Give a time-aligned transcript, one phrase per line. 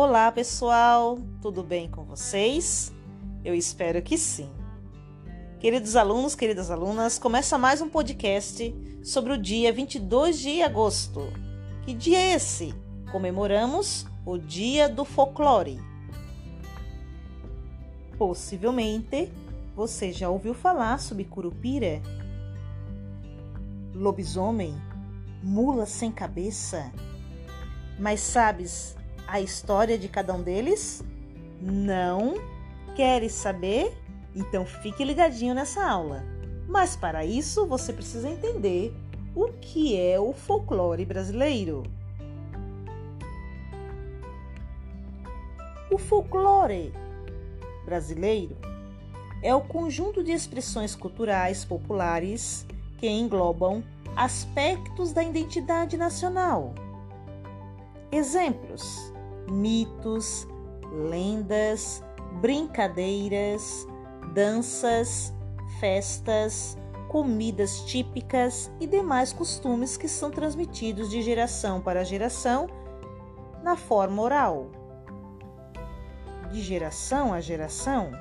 [0.00, 2.94] Olá, pessoal, tudo bem com vocês?
[3.44, 4.48] Eu espero que sim.
[5.58, 8.72] Queridos alunos, queridas alunas, começa mais um podcast
[9.02, 11.20] sobre o dia 22 de agosto.
[11.84, 12.72] Que dia é esse?
[13.10, 15.80] Comemoramos o Dia do Folclore.
[18.16, 19.32] Possivelmente
[19.74, 22.00] você já ouviu falar sobre curupira,
[23.92, 24.80] lobisomem,
[25.42, 26.92] mula sem cabeça.
[27.98, 28.96] Mas sabes
[29.28, 31.04] a história de cada um deles?
[31.60, 32.34] Não?
[32.96, 33.94] Queres saber?
[34.34, 36.24] Então fique ligadinho nessa aula.
[36.66, 38.94] Mas para isso você precisa entender
[39.34, 41.82] o que é o folclore brasileiro.
[45.90, 46.92] O folclore
[47.84, 48.56] brasileiro
[49.42, 52.66] é o conjunto de expressões culturais populares
[52.98, 53.82] que englobam
[54.16, 56.74] aspectos da identidade nacional.
[58.10, 59.12] Exemplos:
[59.50, 60.46] mitos,
[60.92, 62.02] lendas,
[62.40, 63.86] brincadeiras,
[64.34, 65.32] danças,
[65.80, 66.76] festas,
[67.08, 72.68] comidas típicas e demais costumes que são transmitidos de geração para geração
[73.62, 74.70] na forma oral.
[76.52, 78.12] De geração a geração,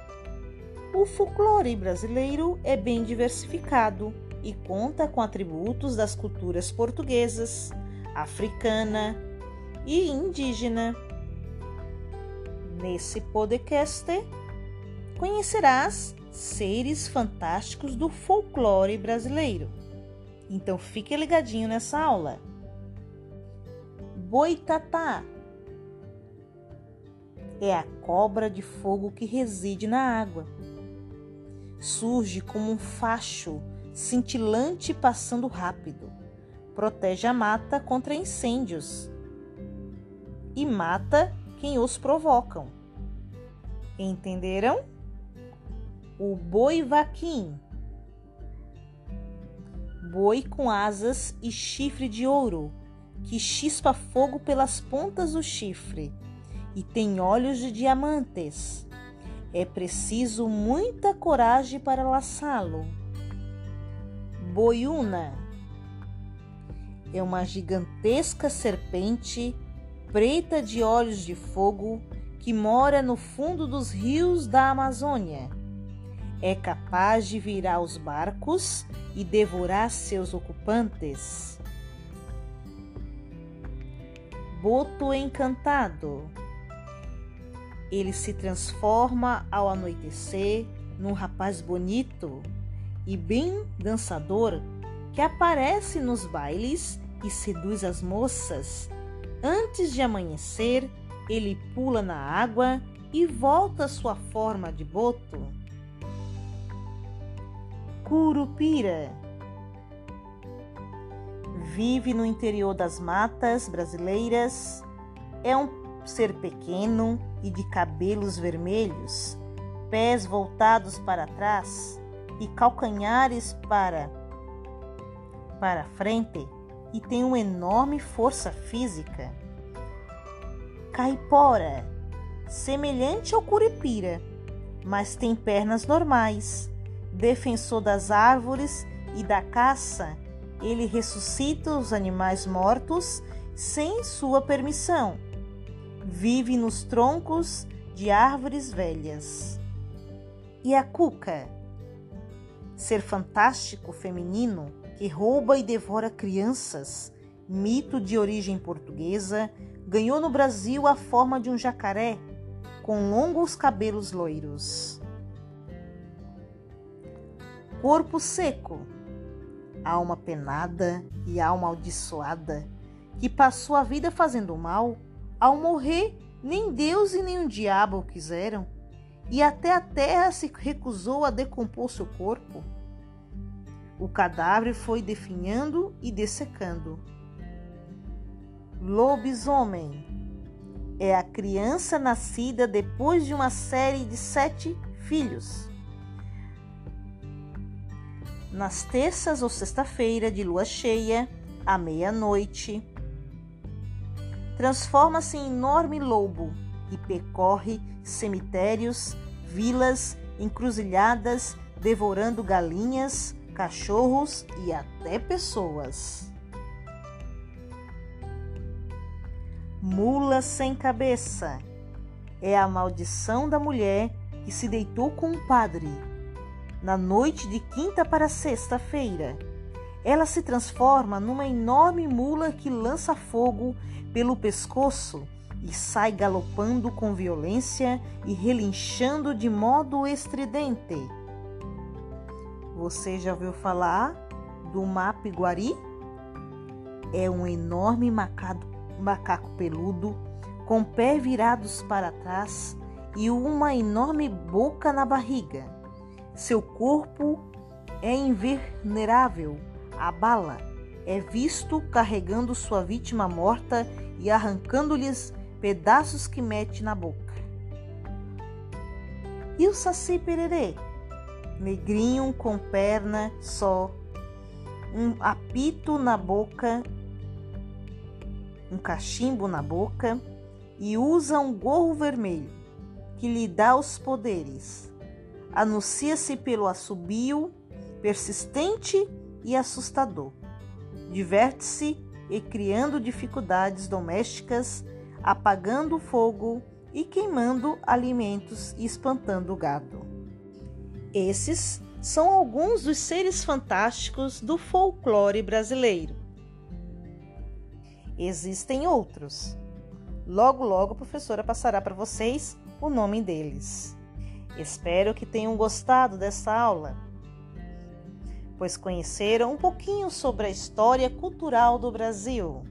[0.94, 7.72] o folclore brasileiro é bem diversificado e conta com atributos das culturas portuguesas,
[8.16, 9.16] africana
[9.86, 10.96] e indígena.
[12.82, 14.06] Nesse podcast,
[15.18, 19.68] conhecerás seres fantásticos do folclore brasileiro.
[20.48, 22.40] Então fique ligadinho nessa aula.
[24.16, 25.24] Boitatá
[27.60, 30.46] é a cobra de fogo que reside na água.
[31.80, 33.60] Surge como um facho
[33.92, 36.12] cintilante passando rápido.
[36.76, 39.10] Protege a mata contra incêndios
[40.56, 42.68] e mata quem os provocam.
[43.98, 44.84] Entenderam?
[46.20, 47.60] O boi vaquim.
[50.12, 52.72] Boi com asas e chifre de ouro,
[53.24, 56.14] que chispa fogo pelas pontas do chifre
[56.76, 58.88] e tem olhos de diamantes.
[59.52, 62.86] É preciso muita coragem para laçá-lo.
[64.54, 65.34] Boiuna
[67.14, 69.56] é uma gigantesca serpente
[70.12, 72.02] preta de olhos de fogo
[72.40, 75.50] que mora no fundo dos rios da Amazônia.
[76.42, 78.86] É capaz de virar os barcos
[79.16, 81.60] e devorar seus ocupantes.
[84.62, 86.30] Boto encantado.
[87.92, 90.66] Ele se transforma ao anoitecer
[91.00, 92.42] num rapaz bonito
[93.06, 94.62] e bem dançador
[95.14, 98.90] que aparece nos bailes e seduz as moças.
[99.44, 100.90] Antes de amanhecer,
[101.30, 102.82] ele pula na água
[103.14, 105.48] e volta à sua forma de boto.
[108.04, 109.12] Curupira
[111.76, 114.84] vive no interior das matas brasileiras.
[115.44, 115.70] É um
[116.06, 119.38] ser pequeno e de cabelos vermelhos,
[119.90, 122.02] pés voltados para trás
[122.40, 124.10] e calcanhares para
[125.60, 126.48] para frente
[126.94, 129.32] e tem uma enorme força física.
[130.92, 131.86] Caipora,
[132.48, 134.22] semelhante ao curipira,
[134.84, 136.70] mas tem pernas normais.
[137.12, 138.86] Defensor das árvores
[139.16, 140.18] e da caça,
[140.62, 143.22] ele ressuscita os animais mortos
[143.56, 145.18] sem sua permissão.
[146.06, 149.60] Vive nos troncos de árvores velhas.
[150.64, 151.50] E a cuca?
[152.76, 157.14] Ser fantástico feminino que rouba e devora crianças,
[157.48, 159.50] mito de origem portuguesa,
[159.88, 162.18] ganhou no Brasil a forma de um jacaré
[162.84, 165.00] com longos cabelos loiros.
[167.82, 168.82] Corpo seco,
[169.86, 172.68] alma penada e alma amaldiçoada,
[173.20, 174.98] que passou a vida fazendo mal,
[175.40, 178.66] ao morrer, nem Deus e nem o diabo o quiseram
[179.30, 182.64] e até a terra se recusou a decompor seu corpo.
[184.00, 187.00] O cadáver foi definhando e dessecando.
[188.80, 190.06] Lobisomem
[191.00, 195.68] é a criança nascida depois de uma série de sete filhos.
[198.52, 201.30] Nas terças ou sexta-feira de lua cheia,
[201.66, 202.82] à meia-noite,
[204.58, 206.54] transforma-se em enorme lobo
[206.92, 209.16] e percorre cemitérios,
[209.46, 216.32] vilas, encruzilhadas, devorando galinhas, cachorros e até pessoas.
[219.82, 221.58] Mula sem cabeça
[222.40, 224.12] é a maldição da mulher
[224.46, 225.90] que se deitou com o padre.
[226.84, 229.36] Na noite de quinta para sexta-feira,
[230.06, 233.76] ela se transforma numa enorme mula que lança fogo
[234.14, 235.28] pelo pescoço
[235.64, 240.96] e sai galopando com violência e relinchando de modo estridente.
[242.78, 244.14] Você já ouviu falar
[244.72, 245.76] do Mapiguari?
[247.12, 248.62] É um enorme macaco,
[249.00, 250.16] macaco peludo
[250.68, 252.78] com pés virados para trás
[253.16, 255.66] e uma enorme boca na barriga.
[256.36, 257.40] Seu corpo
[258.04, 259.58] é invulnerável
[259.98, 260.58] à bala.
[261.04, 263.88] É visto carregando sua vítima morta
[264.20, 267.34] e arrancando-lhes pedaços que mete na boca.
[269.58, 270.76] E o Saci Pererê?
[271.60, 273.92] Negrinho com perna só,
[274.94, 276.84] um apito na boca,
[278.72, 280.20] um cachimbo na boca
[280.80, 282.50] e usa um gorro vermelho
[283.18, 284.92] que lhe dá os poderes.
[285.52, 287.52] Anuncia-se pelo assobio
[288.02, 289.08] persistente
[289.44, 290.32] e assustador.
[291.12, 291.98] Diverte-se
[292.30, 294.86] e criando dificuldades domésticas
[295.24, 296.62] apagando fogo
[296.94, 300.07] e queimando alimentos e espantando o gado.
[301.14, 306.16] Esses são alguns dos seres fantásticos do folclore brasileiro.
[308.18, 309.58] Existem outros.
[310.26, 313.96] Logo, logo a professora passará para vocês o nome deles.
[314.58, 316.98] Espero que tenham gostado dessa aula,
[318.58, 322.66] pois conheceram um pouquinho sobre a história cultural do Brasil.